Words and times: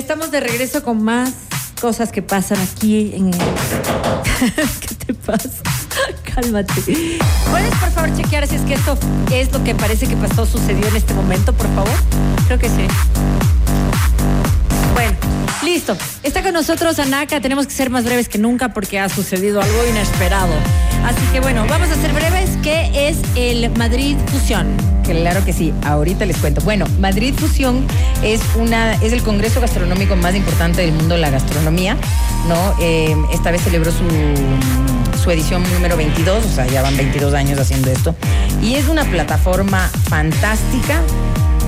Estamos 0.00 0.30
de 0.30 0.40
regreso 0.40 0.82
con 0.82 1.04
más 1.04 1.30
cosas 1.78 2.10
que 2.10 2.22
pasan 2.22 2.58
aquí 2.58 3.12
en 3.14 3.26
el... 3.26 3.38
¿Qué 4.80 4.94
te 4.94 5.12
pasa? 5.12 5.50
Cálmate. 6.34 7.18
¿Puedes 7.50 7.74
por 7.74 7.90
favor 7.90 8.16
chequear 8.16 8.48
si 8.48 8.54
es 8.54 8.62
que 8.62 8.74
esto 8.74 8.96
es 9.30 9.52
lo 9.52 9.62
que 9.62 9.74
parece 9.74 10.06
que 10.06 10.16
pasó, 10.16 10.46
sucedió 10.46 10.88
en 10.88 10.96
este 10.96 11.12
momento, 11.12 11.52
por 11.52 11.66
favor? 11.74 11.92
Creo 12.46 12.58
que 12.58 12.70
sí. 12.70 12.86
Bueno, 14.94 15.12
listo. 15.62 15.94
Está 16.22 16.42
con 16.42 16.54
nosotros 16.54 16.98
Anaka. 16.98 17.42
Tenemos 17.42 17.66
que 17.66 17.74
ser 17.74 17.90
más 17.90 18.06
breves 18.06 18.30
que 18.30 18.38
nunca 18.38 18.72
porque 18.72 18.98
ha 18.98 19.10
sucedido 19.10 19.60
algo 19.60 19.86
inesperado. 19.86 20.54
Así 21.04 21.20
que 21.30 21.40
bueno, 21.40 21.66
vamos 21.68 21.90
a 21.90 21.94
ser 21.96 22.14
breves. 22.14 22.48
¿Qué 22.62 22.90
es 23.10 23.18
el 23.36 23.70
Madrid 23.76 24.16
Fusión? 24.32 24.99
Claro 25.10 25.44
que 25.44 25.52
sí, 25.52 25.74
ahorita 25.84 26.24
les 26.24 26.36
cuento. 26.36 26.60
Bueno, 26.60 26.86
Madrid 27.00 27.34
Fusión 27.36 27.84
es 28.22 28.40
una 28.54 28.94
es 28.94 29.12
el 29.12 29.22
congreso 29.24 29.60
gastronómico 29.60 30.14
más 30.14 30.36
importante 30.36 30.82
del 30.82 30.92
mundo 30.92 31.16
la 31.16 31.30
gastronomía, 31.30 31.96
¿no? 32.48 32.74
Eh, 32.80 33.16
esta 33.32 33.50
vez 33.50 33.60
celebró 33.62 33.90
su, 33.90 34.04
su 35.20 35.30
edición 35.32 35.64
número 35.72 35.96
22, 35.96 36.44
o 36.44 36.48
sea, 36.48 36.64
ya 36.68 36.82
van 36.82 36.96
22 36.96 37.34
años 37.34 37.58
haciendo 37.58 37.90
esto. 37.90 38.14
Y 38.62 38.74
es 38.74 38.88
una 38.88 39.04
plataforma 39.04 39.90
fantástica 40.08 41.02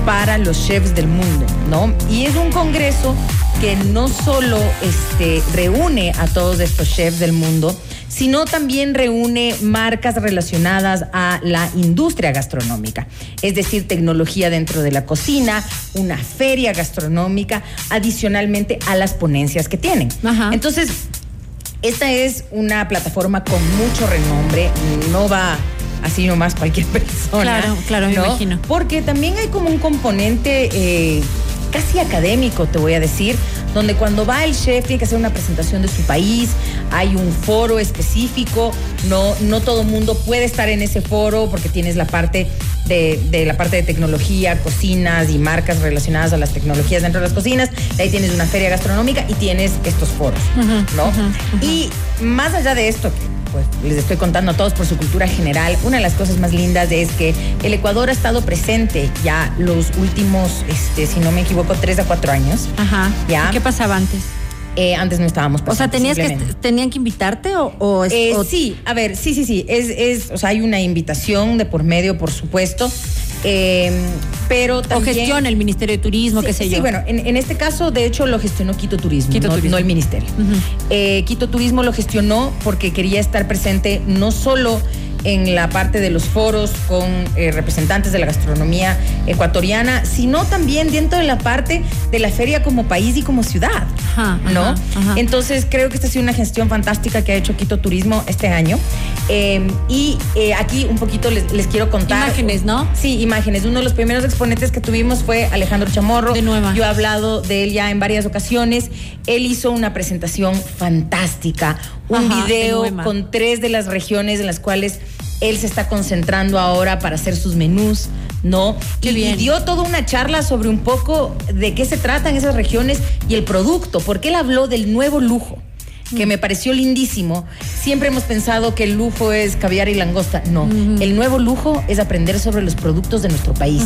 para 0.05 0.37
los 0.37 0.65
chefs 0.65 0.95
del 0.95 1.07
mundo, 1.07 1.45
¿no? 1.69 1.93
Y 2.09 2.25
es 2.25 2.37
un 2.37 2.49
congreso 2.49 3.13
que 3.59 3.75
no 3.75 4.07
solo 4.07 4.57
este, 4.81 5.43
reúne 5.53 6.13
a 6.17 6.27
todos 6.27 6.61
estos 6.61 6.89
chefs 6.89 7.19
del 7.19 7.33
mundo, 7.33 7.75
sino 8.13 8.45
también 8.45 8.93
reúne 8.93 9.55
marcas 9.61 10.15
relacionadas 10.15 11.05
a 11.13 11.39
la 11.43 11.69
industria 11.75 12.31
gastronómica, 12.31 13.07
es 13.41 13.55
decir, 13.55 13.87
tecnología 13.87 14.49
dentro 14.49 14.81
de 14.81 14.91
la 14.91 15.05
cocina, 15.05 15.63
una 15.95 16.17
feria 16.17 16.73
gastronómica, 16.73 17.63
adicionalmente 17.89 18.79
a 18.87 18.95
las 18.95 19.13
ponencias 19.13 19.67
que 19.67 19.77
tienen. 19.77 20.09
Ajá. 20.23 20.51
Entonces, 20.53 20.89
esta 21.81 22.11
es 22.11 22.45
una 22.51 22.87
plataforma 22.87 23.43
con 23.43 23.59
mucho 23.77 24.07
renombre, 24.07 24.69
no 25.11 25.27
va 25.27 25.57
así 26.03 26.27
nomás 26.27 26.53
cualquier 26.53 26.85
persona. 26.93 27.61
Claro, 27.61 27.77
claro, 27.87 28.07
me 28.09 28.15
¿no? 28.15 28.25
imagino. 28.25 28.59
Porque 28.67 29.01
también 29.01 29.37
hay 29.37 29.47
como 29.47 29.69
un 29.69 29.79
componente 29.79 30.69
eh, 30.71 31.23
casi 31.71 31.99
académico, 31.99 32.67
te 32.67 32.77
voy 32.77 32.93
a 32.93 32.99
decir, 32.99 33.35
donde 33.73 33.95
cuando 33.95 34.25
va 34.25 34.45
el 34.45 34.55
chef 34.55 34.85
tiene 34.85 34.99
que 34.99 35.05
hacer 35.05 35.17
una 35.17 35.31
presentación 35.31 35.81
de 35.81 35.87
su 35.87 36.03
país, 36.03 36.51
hay 36.93 37.15
un 37.15 37.31
foro 37.31 37.79
específico, 37.79 38.71
no, 39.09 39.35
no 39.41 39.61
todo 39.61 39.83
mundo 39.83 40.15
puede 40.15 40.45
estar 40.45 40.69
en 40.69 40.81
ese 40.81 41.01
foro 41.01 41.49
porque 41.49 41.67
tienes 41.67 41.95
la 41.95 42.05
parte 42.05 42.47
de, 42.85 43.19
de 43.31 43.45
la 43.45 43.57
parte 43.57 43.77
de 43.77 43.83
tecnología, 43.83 44.59
cocinas 44.59 45.29
y 45.29 45.39
marcas 45.39 45.79
relacionadas 45.79 46.33
a 46.33 46.37
las 46.37 46.53
tecnologías 46.53 47.01
dentro 47.01 47.19
de 47.19 47.27
las 47.27 47.33
cocinas, 47.33 47.69
de 47.97 48.03
ahí 48.03 48.09
tienes 48.09 48.31
una 48.31 48.45
feria 48.45 48.69
gastronómica 48.69 49.25
y 49.27 49.33
tienes 49.33 49.73
estos 49.85 50.09
foros, 50.09 50.39
¿no? 50.95 51.11
Y 51.61 51.89
más 52.21 52.53
allá 52.53 52.75
de 52.75 52.87
esto, 52.87 53.11
pues 53.51 53.65
les 53.83 53.97
estoy 53.97 54.17
contando 54.17 54.51
a 54.51 54.57
todos 54.57 54.73
por 54.73 54.85
su 54.85 54.97
cultura 54.97 55.27
general, 55.27 55.77
una 55.83 55.97
de 55.97 56.03
las 56.03 56.13
cosas 56.13 56.37
más 56.37 56.53
lindas 56.53 56.91
es 56.91 57.09
que 57.11 57.33
el 57.63 57.73
Ecuador 57.73 58.09
ha 58.09 58.11
estado 58.11 58.41
presente 58.41 59.09
ya 59.23 59.53
los 59.57 59.87
últimos, 59.97 60.63
este, 60.67 61.07
si 61.07 61.19
no 61.19 61.31
me 61.31 61.41
equivoco, 61.41 61.73
tres 61.75 61.97
a 61.99 62.03
cuatro 62.03 62.31
años. 62.31 62.67
Ajá. 62.77 63.09
Ya. 63.27 63.49
¿Y 63.49 63.53
¿Qué 63.53 63.61
pasaba 63.61 63.95
antes? 63.95 64.21
Eh, 64.75 64.95
antes 64.95 65.19
no 65.19 65.25
estábamos 65.27 65.61
O 65.67 65.75
sea, 65.75 65.87
presentes, 65.89 66.15
¿tenías 66.17 66.39
que. 66.41 66.53
¿tenían 66.55 66.89
que 66.89 66.97
invitarte 66.97 67.55
o, 67.55 67.73
o, 67.79 68.05
es- 68.05 68.11
Eh, 68.13 68.33
o- 68.35 68.43
sí, 68.43 68.75
a 68.85 68.93
ver, 68.93 69.15
sí, 69.15 69.33
sí, 69.35 69.45
sí. 69.45 69.65
Es, 69.69 69.87
es, 69.89 70.31
o 70.31 70.37
sea, 70.37 70.49
hay 70.49 70.61
una 70.61 70.81
invitación 70.81 71.57
de 71.59 71.65
por 71.65 71.83
medio, 71.83 72.17
por 72.17 72.31
supuesto. 72.31 72.91
eh, 73.43 73.91
pero 74.47 74.77
o 74.77 74.81
también. 74.81 75.15
gestiona 75.15 75.49
el 75.49 75.55
Ministerio 75.57 75.95
de 75.97 76.01
Turismo, 76.01 76.41
Sí, 76.41 76.47
qué 76.47 76.53
sé 76.53 76.63
sí, 76.65 76.69
yo? 76.71 76.81
bueno, 76.81 76.99
en, 77.07 77.19
en 77.27 77.37
este 77.37 77.55
caso, 77.55 77.91
de 77.91 78.05
hecho, 78.05 78.25
lo 78.25 78.39
gestionó 78.39 78.75
Quito 78.75 78.97
Turismo, 78.97 79.31
Quito 79.31 79.47
no, 79.47 79.53
Turismo. 79.55 79.71
no 79.71 79.77
el 79.77 79.85
ministerio. 79.85 80.29
Eh, 80.89 81.23
Quito 81.25 81.49
Turismo 81.49 81.83
lo 81.83 81.91
gestionó 81.93 82.51
porque 82.63 82.91
quería 82.93 83.19
estar 83.19 83.47
presente 83.47 84.01
no 84.07 84.31
solo 84.31 84.81
en 85.23 85.55
la 85.55 85.69
parte 85.69 85.99
de 85.99 86.09
los 86.09 86.25
foros 86.25 86.71
con 86.87 87.03
eh, 87.35 87.51
representantes 87.51 88.11
de 88.11 88.19
la 88.19 88.25
gastronomía 88.25 88.97
ecuatoriana, 89.27 90.05
sino 90.05 90.45
también 90.45 90.91
dentro 90.91 91.19
de 91.19 91.25
la 91.25 91.37
parte 91.37 91.83
de 92.11 92.19
la 92.19 92.29
feria 92.29 92.63
como 92.63 92.85
país 92.85 93.15
y 93.17 93.23
como 93.23 93.43
ciudad, 93.43 93.87
Ajá, 94.15 94.39
¿no? 94.53 94.61
ajá. 94.61 95.13
Entonces 95.15 95.65
creo 95.69 95.89
que 95.89 95.95
esta 95.95 96.07
ha 96.07 96.09
sido 96.09 96.23
una 96.23 96.33
gestión 96.33 96.69
fantástica 96.69 97.23
que 97.23 97.31
ha 97.31 97.35
hecho 97.35 97.55
Quito 97.55 97.79
Turismo 97.79 98.23
este 98.27 98.49
año. 98.49 98.77
Eh, 99.29 99.65
y 99.87 100.17
eh, 100.35 100.53
aquí 100.53 100.85
un 100.89 100.97
poquito 100.97 101.31
les, 101.31 101.51
les 101.51 101.67
quiero 101.67 101.89
contar. 101.89 102.27
Imágenes, 102.27 102.63
¿no? 102.63 102.87
Sí, 102.93 103.21
imágenes. 103.21 103.63
Uno 103.65 103.79
de 103.79 103.83
los 103.83 103.93
primeros 103.93 104.23
exponentes 104.25 104.71
que 104.71 104.81
tuvimos 104.81 105.23
fue 105.23 105.45
Alejandro 105.45 105.89
Chamorro. 105.89 106.33
De 106.33 106.41
nueva. 106.41 106.73
Yo 106.73 106.83
he 106.83 106.87
hablado 106.87 107.41
de 107.41 107.63
él 107.63 107.71
ya 107.71 107.89
en 107.91 107.99
varias 107.99 108.25
ocasiones. 108.25 108.89
Él 109.27 109.45
hizo 109.45 109.71
una 109.71 109.93
presentación 109.93 110.55
fantástica, 110.55 111.77
un 112.09 112.27
video 112.29 112.85
con 113.03 113.31
tres 113.31 113.61
de 113.61 113.69
las 113.69 113.85
regiones 113.85 114.39
en 114.39 114.47
las 114.47 114.59
cuales 114.59 114.99
él 115.41 115.57
se 115.57 115.65
está 115.65 115.87
concentrando 115.87 116.59
ahora 116.59 116.99
para 116.99 117.15
hacer 117.15 117.35
sus 117.35 117.55
menús, 117.55 118.07
¿no? 118.43 118.77
Qué 119.01 119.11
y, 119.11 119.15
bien. 119.15 119.33
y 119.35 119.37
dio 119.37 119.63
toda 119.63 119.83
una 119.83 120.05
charla 120.05 120.41
sobre 120.43 120.69
un 120.69 120.79
poco 120.79 121.35
de 121.53 121.73
qué 121.75 121.85
se 121.85 121.97
tratan 121.97 122.35
esas 122.35 122.55
regiones 122.55 122.99
y 123.27 123.35
el 123.35 123.43
producto, 123.43 123.99
porque 123.99 124.29
él 124.29 124.35
habló 124.35 124.67
del 124.67 124.91
nuevo 124.93 125.19
lujo 125.19 125.61
que 126.13 126.25
me 126.25 126.37
pareció 126.37 126.73
lindísimo. 126.73 127.45
Siempre 127.81 128.07
hemos 128.09 128.23
pensado 128.23 128.75
que 128.75 128.83
el 128.85 128.93
lujo 128.93 129.31
es 129.33 129.55
caviar 129.55 129.89
y 129.89 129.95
langosta. 129.95 130.43
No, 130.49 130.67
el 130.99 131.15
nuevo 131.15 131.39
lujo 131.39 131.83
es 131.87 131.99
aprender 131.99 132.39
sobre 132.39 132.61
los 132.61 132.75
productos 132.75 133.21
de 133.21 133.29
nuestro 133.29 133.53
país. 133.53 133.83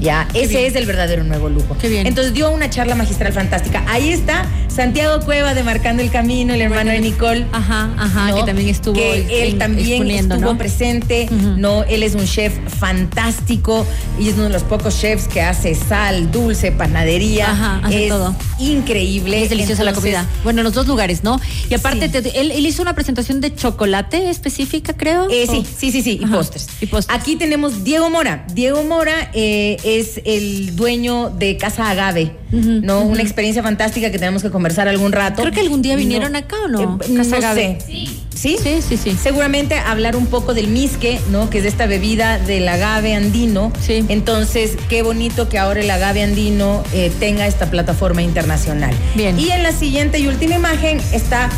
Ya, 0.00 0.26
Qué 0.32 0.42
ese 0.44 0.58
bien. 0.58 0.64
es 0.66 0.74
el 0.76 0.86
verdadero 0.86 1.24
nuevo 1.24 1.48
lujo. 1.48 1.76
Qué 1.80 1.88
bien. 1.88 2.06
Entonces 2.06 2.32
dio 2.34 2.50
una 2.50 2.70
charla 2.70 2.94
magistral 2.94 3.32
fantástica. 3.32 3.84
Ahí 3.88 4.10
está 4.10 4.46
Santiago 4.68 5.24
Cueva 5.24 5.54
de 5.54 5.62
Marcando 5.62 6.02
el 6.02 6.10
Camino, 6.10 6.54
el 6.54 6.60
hermano 6.60 6.90
de 6.90 7.00
Nicole. 7.00 7.46
Ajá, 7.52 7.90
ajá, 7.98 8.28
¿no? 8.30 8.36
que 8.36 8.42
también 8.44 8.68
estuvo 8.68 8.94
que 8.94 9.42
él 9.42 9.58
también 9.58 10.08
estuvo 10.10 10.38
¿no? 10.40 10.58
presente 10.58 11.28
no 11.56 11.84
él 11.84 12.02
es 12.02 12.14
un 12.14 12.24
chef 12.26 12.52
fantástico 12.78 13.86
y 14.18 14.28
es 14.28 14.34
uno 14.34 14.44
de 14.44 14.50
los 14.50 14.62
pocos 14.62 14.98
chefs 15.00 15.28
que 15.28 15.40
hace 15.40 15.74
sal 15.74 16.30
dulce 16.30 16.72
panadería 16.72 17.50
Ajá, 17.50 17.80
hace 17.84 18.04
es 18.04 18.08
todo. 18.10 18.34
increíble 18.58 19.42
Es 19.42 19.50
deliciosa 19.50 19.84
la 19.84 19.92
comida. 19.92 20.26
Bueno, 20.44 20.60
en 20.60 20.64
los 20.64 20.74
dos 20.74 20.86
lugares, 20.86 21.22
¿no? 21.24 21.40
Y 21.70 21.74
aparte, 21.74 22.06
Sí. 22.06 22.22
te- 22.22 22.40
él, 22.40 22.50
él 22.50 22.66
hizo 22.66 22.82
una 22.82 22.94
presentación 22.94 23.40
de 23.40 23.54
chocolate 23.54 24.30
específica, 24.30 24.94
creo. 24.96 25.28
Eh, 25.30 25.46
sí, 25.50 25.64
sí, 25.78 25.90
sí, 25.92 26.02
sí, 26.02 26.18
y 26.22 26.26
postres. 26.26 26.66
y 26.80 26.86
postres. 26.86 27.18
Aquí 27.20 27.36
tenemos 27.36 27.84
Diego 27.84 28.10
Mora. 28.10 28.46
Diego 28.54 28.82
Mora 28.84 29.30
eh, 29.34 29.76
es 29.84 30.20
el 30.24 30.74
dueño 30.76 31.30
de 31.30 31.56
Casa 31.56 31.90
Agave, 31.90 32.32
¿no? 32.50 33.02
Una 33.02 33.22
experiencia 33.22 33.62
fantástica 33.62 34.10
que 34.10 34.18
tenemos 34.18 34.42
que 34.42 34.50
conversar 34.50 34.88
algún 34.88 35.12
rato. 35.12 35.42
Creo 35.42 35.52
que 35.52 35.60
algún 35.60 35.82
día 35.82 35.96
vinieron 35.96 36.32
No, 36.32 36.38
acá, 36.38 36.56
¿o 36.64 36.68
no? 36.68 36.98
eh, 37.02 37.14
Casa 37.16 37.40
no 37.40 37.54
sé. 37.54 37.78
Sí. 37.86 38.20
¿Sí? 38.34 38.56
Sí, 38.62 38.80
sí, 38.88 38.96
sí. 38.96 39.16
Seguramente 39.20 39.74
hablar 39.76 40.14
un 40.14 40.26
poco 40.26 40.54
del 40.54 40.68
misque, 40.68 41.18
¿no? 41.32 41.50
Que 41.50 41.58
es 41.58 41.64
esta 41.64 41.86
bebida 41.86 42.38
del 42.38 42.68
agave 42.68 43.14
andino. 43.14 43.72
Sí. 43.84 44.04
Entonces, 44.08 44.76
qué 44.88 45.02
bonito 45.02 45.48
que 45.48 45.58
ahora 45.58 45.80
el 45.80 45.90
agave 45.90 46.22
andino 46.22 46.84
eh, 46.94 47.10
tenga 47.18 47.48
esta 47.48 47.68
plataforma 47.68 48.22
internacional. 48.22 48.94
Bien. 49.16 49.38
Y 49.40 49.50
en 49.50 49.64
la 49.64 49.72
siguiente 49.72 50.20
y 50.20 50.28
última 50.28 50.54
imagen 50.54 51.00
está 51.12 51.50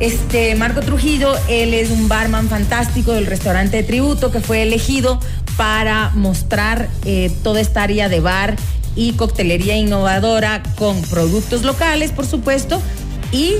este 0.00 0.54
Marco 0.54 0.82
Trujillo. 0.82 1.34
Él 1.48 1.74
es 1.74 1.90
un 1.90 2.08
barman 2.08 2.48
fantástico 2.48 3.12
del 3.12 3.26
restaurante 3.26 3.78
de 3.78 3.82
tributo 3.82 4.30
que 4.30 4.40
fue 4.40 4.62
elegido 4.62 5.18
para 5.56 6.10
mostrar 6.14 6.88
eh, 7.04 7.30
toda 7.42 7.60
esta 7.60 7.82
área 7.82 8.08
de 8.08 8.20
bar 8.20 8.56
y 8.96 9.12
coctelería 9.12 9.76
innovadora 9.76 10.62
con 10.76 11.00
productos 11.02 11.62
locales, 11.62 12.12
por 12.12 12.26
supuesto, 12.26 12.80
y 13.32 13.54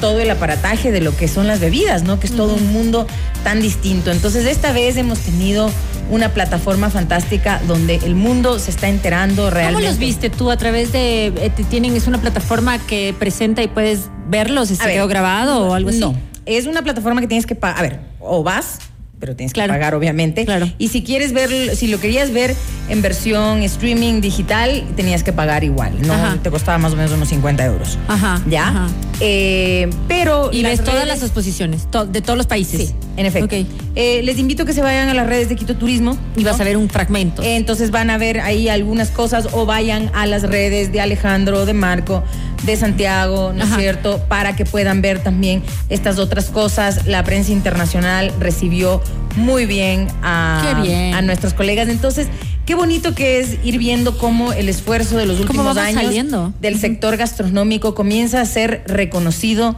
todo 0.00 0.20
el 0.20 0.30
aparataje 0.30 0.92
de 0.92 1.00
lo 1.00 1.16
que 1.16 1.28
son 1.28 1.46
las 1.46 1.60
bebidas, 1.60 2.02
¿no? 2.02 2.20
Que 2.20 2.26
es 2.26 2.36
todo 2.36 2.54
un 2.54 2.72
mundo 2.72 3.06
tan 3.44 3.60
distinto. 3.60 4.10
Entonces, 4.10 4.44
esta 4.46 4.72
vez 4.72 4.96
hemos 4.96 5.18
tenido 5.20 5.70
una 6.10 6.32
plataforma 6.32 6.90
fantástica 6.90 7.60
donde 7.66 7.96
el 7.96 8.14
mundo 8.14 8.58
se 8.58 8.70
está 8.70 8.88
enterando 8.88 9.50
realmente. 9.50 9.82
¿Cómo 9.82 9.88
los 9.88 9.98
viste 9.98 10.30
tú 10.30 10.50
a 10.50 10.56
través 10.56 10.92
de 10.92 11.28
eh, 11.28 11.50
tienen 11.68 11.96
es 11.96 12.06
una 12.06 12.20
plataforma 12.20 12.78
que 12.78 13.14
presenta 13.18 13.62
y 13.62 13.68
puedes 13.68 14.08
verlos, 14.28 14.70
A 14.70 14.74
se 14.76 14.84
ver, 14.84 14.94
quedó 14.94 15.08
grabado 15.08 15.66
o 15.66 15.74
algo 15.74 15.90
así? 15.90 15.98
No, 15.98 16.14
es 16.44 16.66
una 16.66 16.82
plataforma 16.82 17.20
que 17.20 17.26
tienes 17.26 17.46
que 17.46 17.54
pagar. 17.54 17.78
A 17.78 17.82
ver, 17.82 18.00
o 18.20 18.42
vas, 18.42 18.78
pero 19.18 19.34
tienes 19.36 19.52
Claro. 19.52 19.72
que 19.72 19.78
pagar, 19.78 19.94
obviamente. 19.94 20.44
Claro. 20.44 20.70
Y 20.78 20.88
si 20.88 21.02
quieres 21.02 21.32
ver, 21.32 21.74
si 21.76 21.88
lo 21.88 21.98
querías 22.00 22.32
ver 22.32 22.54
en 22.88 23.02
versión 23.02 23.62
streaming 23.62 24.20
digital, 24.20 24.84
tenías 24.96 25.22
que 25.22 25.32
pagar 25.32 25.64
igual, 25.64 25.92
¿no? 26.06 26.12
Ajá. 26.12 26.36
Te 26.42 26.50
costaba 26.50 26.78
más 26.78 26.92
o 26.92 26.96
menos 26.96 27.12
unos 27.12 27.28
50 27.28 27.64
euros. 27.64 27.98
Ajá, 28.08 28.40
¿Ya? 28.48 28.68
ajá. 28.68 28.86
Eh, 29.20 29.88
pero. 30.08 30.50
Y 30.52 30.62
ves 30.62 30.82
todas 30.84 31.06
las 31.06 31.22
exposiciones 31.22 31.90
to- 31.90 32.06
de 32.06 32.20
todos 32.20 32.36
los 32.36 32.46
países. 32.46 32.88
Sí, 32.88 32.94
en 33.16 33.26
efecto. 33.26 33.56
Ok. 33.56 33.66
Eh, 33.94 34.20
les 34.22 34.38
invito 34.38 34.64
a 34.64 34.66
que 34.66 34.72
se 34.74 34.82
vayan 34.82 35.08
a 35.08 35.14
las 35.14 35.26
redes 35.26 35.48
de 35.48 35.56
Quito 35.56 35.76
Turismo. 35.76 36.18
Y 36.36 36.44
vas 36.44 36.60
a 36.60 36.64
ver 36.64 36.76
un 36.76 36.88
fragmento. 36.90 37.42
Eh, 37.42 37.56
Entonces 37.56 37.90
van 37.90 38.10
a 38.10 38.18
ver 38.18 38.40
ahí 38.40 38.68
algunas 38.68 39.10
cosas 39.10 39.48
o 39.52 39.64
vayan 39.66 40.10
a 40.14 40.26
las 40.26 40.42
redes 40.42 40.92
de 40.92 41.00
Alejandro, 41.00 41.64
de 41.64 41.72
Marco, 41.72 42.22
de 42.64 42.76
Santiago, 42.76 43.52
¿no 43.54 43.64
es 43.64 43.74
cierto? 43.76 44.20
Para 44.28 44.54
que 44.56 44.64
puedan 44.64 45.00
ver 45.02 45.20
también 45.22 45.62
estas 45.88 46.18
otras 46.18 46.46
cosas. 46.46 47.06
La 47.06 47.24
prensa 47.24 47.52
internacional 47.52 48.32
recibió 48.38 49.00
muy 49.36 49.66
bien 49.66 50.08
a, 50.22 50.62
Qué 50.82 50.82
bien. 50.88 51.14
a 51.14 51.22
nuestros 51.22 51.54
colegas. 51.54 51.88
Entonces, 51.88 52.28
qué 52.64 52.74
bonito 52.74 53.14
que 53.14 53.38
es 53.40 53.58
ir 53.64 53.78
viendo 53.78 54.18
cómo 54.18 54.52
el 54.52 54.68
esfuerzo 54.68 55.16
de 55.16 55.26
los 55.26 55.36
¿Cómo 55.38 55.48
últimos 55.48 55.76
años 55.76 56.02
saliendo? 56.02 56.52
del 56.60 56.78
sector 56.78 57.16
gastronómico 57.16 57.94
comienza 57.94 58.40
a 58.40 58.44
ser 58.46 58.82
reconocido 58.86 59.76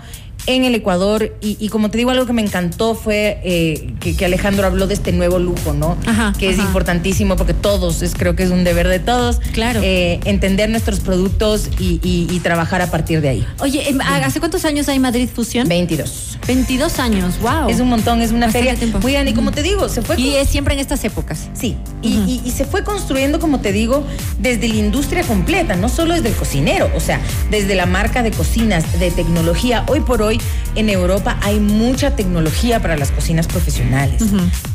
en 0.48 0.64
el 0.64 0.74
Ecuador 0.74 1.36
y, 1.40 1.56
y 1.60 1.68
como 1.68 1.90
te 1.90 1.98
digo 1.98 2.10
algo 2.10 2.26
que 2.26 2.32
me 2.32 2.42
encantó 2.42 2.94
fue 2.94 3.38
eh, 3.44 3.94
que, 4.00 4.16
que 4.16 4.24
Alejandro 4.24 4.66
habló 4.66 4.86
de 4.86 4.94
este 4.94 5.12
nuevo 5.12 5.38
lujo, 5.38 5.72
¿no? 5.74 5.96
Ajá, 6.06 6.32
que 6.38 6.48
es 6.50 6.58
importantísimo 6.58 7.36
porque 7.36 7.54
todos, 7.54 8.02
es, 8.02 8.14
creo 8.14 8.34
que 8.34 8.42
es 8.44 8.50
un 8.50 8.64
deber 8.64 8.88
de 8.88 8.98
todos, 8.98 9.38
Claro. 9.52 9.80
eh, 9.84 10.18
entender 10.24 10.70
nuestros 10.70 11.00
productos 11.00 11.68
y, 11.78 12.00
y- 12.02 12.26
y 12.30 12.40
trabajar 12.40 12.80
a 12.82 12.90
partir 12.90 13.20
de 13.20 13.28
ahí. 13.28 13.46
Oye, 13.60 13.88
em, 13.90 14.00
¿hace 14.00 14.40
cuántos 14.40 14.64
años 14.64 14.88
hay 14.88 14.98
Madrid 14.98 15.28
Fusión? 15.32 15.68
22. 15.68 16.38
22 16.46 16.98
años, 16.98 17.34
wow. 17.40 17.68
Es 17.68 17.78
un 17.80 17.88
montón, 17.88 18.22
es 18.22 18.30
una 18.30 18.46
Bastante 18.46 18.58
feria 18.68 18.78
tiempo. 18.78 18.98
muy 19.00 19.12
grande 19.12 19.32
y 19.32 19.34
como 19.34 19.52
te 19.52 19.62
digo, 19.62 19.88
se 19.88 20.00
fue 20.02 20.16
Y 20.18 20.30
con- 20.30 20.40
es 20.40 20.48
siempre 20.48 20.74
en 20.74 20.80
estas 20.80 21.04
épocas. 21.04 21.48
Sí, 21.52 21.76
y 22.02 22.50
se 22.56 22.64
fue 22.64 22.82
construyendo, 22.84 23.38
como 23.38 23.60
te 23.60 23.72
digo, 23.72 24.02
desde 24.40 24.66
la 24.68 24.76
industria 24.76 25.22
completa, 25.24 25.76
no 25.76 25.88
solo 25.88 26.14
desde 26.14 26.28
el 26.30 26.34
cocinero, 26.34 26.90
o 26.96 27.00
sea, 27.00 27.20
desde 27.50 27.74
la 27.74 27.84
marca 27.86 28.22
de 28.22 28.30
cocinas, 28.30 28.98
de 28.98 29.10
tecnología. 29.10 29.84
Hoy 29.88 30.00
por 30.00 30.22
hoy 30.22 30.37
en 30.74 30.88
Europa 30.88 31.38
hay 31.42 31.60
mucha 31.60 32.14
tecnología 32.16 32.80
para 32.80 32.96
las 32.96 33.10
cocinas 33.10 33.46
profesionales. 33.46 34.22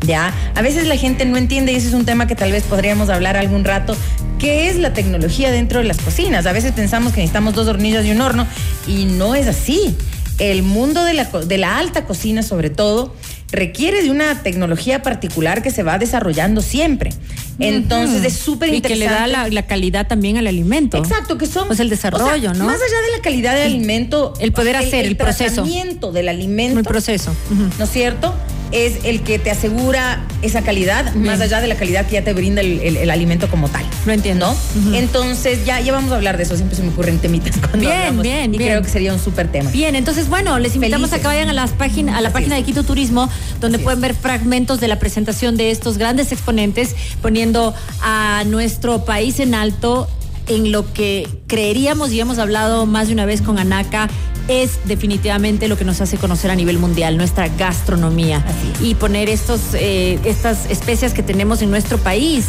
Ya, 0.06 0.34
a 0.56 0.62
veces 0.62 0.88
la 0.88 0.98
gente 0.98 1.26
no 1.26 1.38
entiende 1.38 1.72
y 1.72 1.76
ese 1.76 1.88
es 1.88 1.94
un 1.94 2.06
tema 2.06 2.28
que 2.28 2.36
tal 2.36 2.52
vez 2.52 2.64
podríamos 2.64 3.10
hablar 3.10 3.38
algún 3.38 3.64
rato. 3.64 3.96
¿Qué 4.40 4.70
es 4.70 4.78
la 4.78 4.94
tecnología 4.94 5.52
dentro 5.52 5.80
de 5.80 5.86
las 5.86 5.98
cocinas? 5.98 6.46
A 6.46 6.52
veces 6.52 6.74
pensamos 6.74 7.14
que 7.14 7.22
necesitamos 7.22 7.54
dos 7.54 7.68
hornillas 7.68 8.06
y 8.06 8.12
un 8.12 8.22
horno 8.22 8.48
y 8.88 9.06
no 9.06 9.36
es 9.36 9.48
así. 9.48 9.96
El 10.40 10.64
mundo 10.64 11.04
de 11.04 11.14
la, 11.14 11.26
de 11.26 11.58
la 11.58 11.78
alta 11.78 12.06
cocina, 12.06 12.44
sobre 12.44 12.70
todo, 12.70 13.16
requiere 13.54 14.02
de 14.02 14.10
una 14.10 14.42
tecnología 14.42 15.02
particular 15.04 15.62
que 15.62 15.72
se 15.72 15.84
va 15.84 15.98
desarrollando 16.00 16.62
siempre. 16.62 17.12
Entonces 17.60 18.24
es 18.26 18.34
súper 18.34 18.70
Y 18.70 18.72
que 18.72 18.78
interesante. 18.78 19.06
le 19.14 19.20
da 19.20 19.28
la, 19.28 19.48
la 19.50 19.66
calidad 19.66 20.08
también 20.08 20.38
al 20.38 20.48
alimento. 20.48 20.98
Exacto, 20.98 21.38
que 21.38 21.46
son. 21.46 21.68
Pues 21.68 21.80
el 21.80 21.90
desarrollo, 21.90 22.52
o 22.52 22.54
sea, 22.54 22.54
¿no? 22.54 22.66
Más 22.66 22.76
allá 22.78 23.02
de 23.12 23.18
la 23.18 23.22
calidad 23.22 23.54
del 23.56 23.64
alimento. 23.74 24.34
el 24.40 24.52
poder 24.52 24.76
hacer, 24.76 25.06
el 25.06 25.16
proceso. 25.18 25.64
tratamiento 25.64 26.12
del 26.12 26.30
alimento. 26.30 26.80
El 26.80 26.86
proceso. 26.86 27.36
¿No 27.78 27.84
es 27.86 27.90
cierto? 27.92 28.34
Es 28.74 29.06
el 29.06 29.22
que 29.22 29.38
te 29.40 29.52
asegura 29.52 30.26
esa 30.42 30.64
calidad, 30.64 31.14
más 31.14 31.40
allá 31.42 31.62
de 31.62 31.68
la 31.68 31.76
calidad 31.76 32.06
que 32.08 32.14
ya 32.14 32.24
te 32.24 32.34
brinda 32.34 32.60
el, 32.62 32.80
el- 32.82 32.98
el 32.98 33.10
alimento 33.12 33.48
como 33.48 33.70
tal. 33.70 33.86
Lo 34.06 34.12
entiendo. 34.14 34.54
Entonces, 34.94 35.66
ya, 35.66 35.80
ya 35.80 35.92
vamos 35.94 36.12
a 36.12 36.16
hablar 36.16 36.38
de 36.38 36.44
eso. 36.44 36.56
Siempre 36.56 36.76
se 36.76 36.84
me 36.84 36.90
ocurren 36.90 37.20
temitas 37.20 37.56
cuando 37.60 37.78
Bien, 37.80 37.92
hablamos. 37.92 38.24
bien, 38.24 38.54
Y 38.54 38.58
bien. 38.58 38.70
creo 38.72 38.82
que 38.82 38.90
sería 38.90 39.14
un 39.14 39.20
súper 39.20 39.52
tema. 39.52 39.70
Bien, 39.72 39.96
entonces 39.96 40.28
bueno, 40.28 40.58
les 40.60 40.76
invitamos 40.76 41.10
Felices. 41.12 41.26
a 41.26 41.30
que 41.30 41.36
vayan 41.36 41.50
a 41.50 41.54
las 41.54 41.72
páginas, 41.72 42.18
a 42.18 42.22
la 42.22 42.30
Así 42.30 42.34
página 42.34 42.58
es. 42.58 42.62
de 42.66 42.66
Quito 42.66 42.84
Turismo, 42.84 43.30
donde 43.62 43.78
Así 43.78 43.84
pueden 43.84 44.00
es. 44.00 44.02
ver 44.02 44.16
fragmentos 44.16 44.80
de 44.80 44.88
la 44.88 44.98
presentación 45.00 45.56
de 45.56 45.72
estos 45.72 45.98
grandes 45.98 46.32
exponentes, 46.32 46.96
poniendo 47.22 47.74
a 48.02 48.44
nuestro 48.48 49.06
país 49.06 49.40
en 49.40 49.54
alto 49.56 50.08
en 50.48 50.72
lo 50.74 50.92
que 50.94 51.28
creeríamos 51.48 52.12
y 52.12 52.20
hemos 52.20 52.38
hablado 52.38 52.86
más 52.86 53.08
de 53.08 53.14
una 53.14 53.26
vez 53.26 53.42
con 53.42 53.60
Anaca 53.60 54.10
es 54.48 54.80
definitivamente 54.86 55.68
lo 55.68 55.78
que 55.78 55.86
nos 55.86 56.02
hace 56.02 56.18
conocer 56.18 56.52
a 56.52 56.56
nivel 56.56 56.78
mundial, 56.78 57.18
nuestra 57.18 57.48
gastronomía. 57.48 58.44
Y 58.82 58.96
poner 58.96 59.30
estos, 59.30 59.62
eh, 59.74 60.20
estas 60.26 60.66
especias 60.70 61.14
que 61.14 61.24
tenemos 61.24 61.62
en 61.62 61.72
nuestro 61.72 61.98
país, 61.98 62.48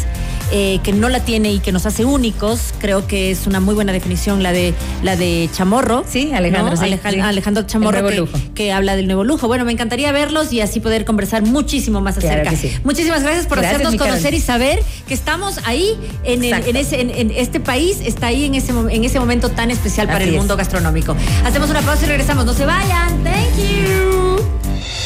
eh, 0.51 0.79
que 0.83 0.91
no 0.93 1.09
la 1.09 1.21
tiene 1.21 1.51
y 1.53 1.59
que 1.59 1.71
nos 1.71 1.85
hace 1.85 2.05
únicos, 2.05 2.73
creo 2.79 3.07
que 3.07 3.31
es 3.31 3.47
una 3.47 3.59
muy 3.59 3.73
buena 3.73 3.93
definición 3.93 4.43
la 4.43 4.51
de, 4.51 4.73
la 5.03 5.15
de 5.15 5.49
Chamorro. 5.53 6.03
Sí, 6.07 6.31
Alejandro, 6.33 6.71
¿no? 6.75 6.77
sí, 6.77 6.83
Aleja- 6.85 7.11
sí. 7.11 7.19
Alejandro 7.19 7.63
Chamorro 7.63 8.07
que, 8.07 8.27
que 8.53 8.71
habla 8.71 8.95
del 8.95 9.07
nuevo 9.07 9.23
lujo. 9.23 9.47
Bueno, 9.47 9.65
me 9.65 9.71
encantaría 9.71 10.11
verlos 10.11 10.51
y 10.53 10.61
así 10.61 10.79
poder 10.81 11.05
conversar 11.05 11.43
muchísimo 11.43 12.01
más 12.01 12.17
Claro 12.17 12.41
acerca. 12.41 12.57
sí. 12.61 12.71
Muchísimas 12.83 13.23
gracias 13.23 13.47
por 13.47 13.57
Gracias, 13.59 13.81
hacernos 13.81 13.99
conocer 13.99 14.33
y 14.33 14.41
saber 14.41 14.79
que 15.07 15.13
estamos 15.13 15.59
ahí 15.65 15.97
en, 16.23 16.43
el- 16.43 16.53
en 16.67 16.75
ese, 16.75 17.01
en, 17.01 17.09
en 17.09 17.31
este 17.31 17.59
país, 17.59 17.97
está 18.05 18.27
ahí 18.27 18.43
en 18.45 18.55
ese, 18.55 18.71
en 18.91 19.03
ese 19.03 19.19
momento 19.19 19.49
tan 19.49 19.71
especial 19.71 20.07
para 20.07 20.19
Así 20.19 20.27
el 20.29 20.35
es. 20.35 20.39
mundo 20.39 20.55
gastronómico. 20.57 21.15
Hacemos 21.45 21.69
una 21.69 21.81
pausa 21.85 22.05
y 22.05 22.07
regresamos. 22.07 22.45
No 22.45 22.53
se 22.53 22.65
vayan. 22.65 23.23
Thank 23.23 23.57
you. 23.57 24.54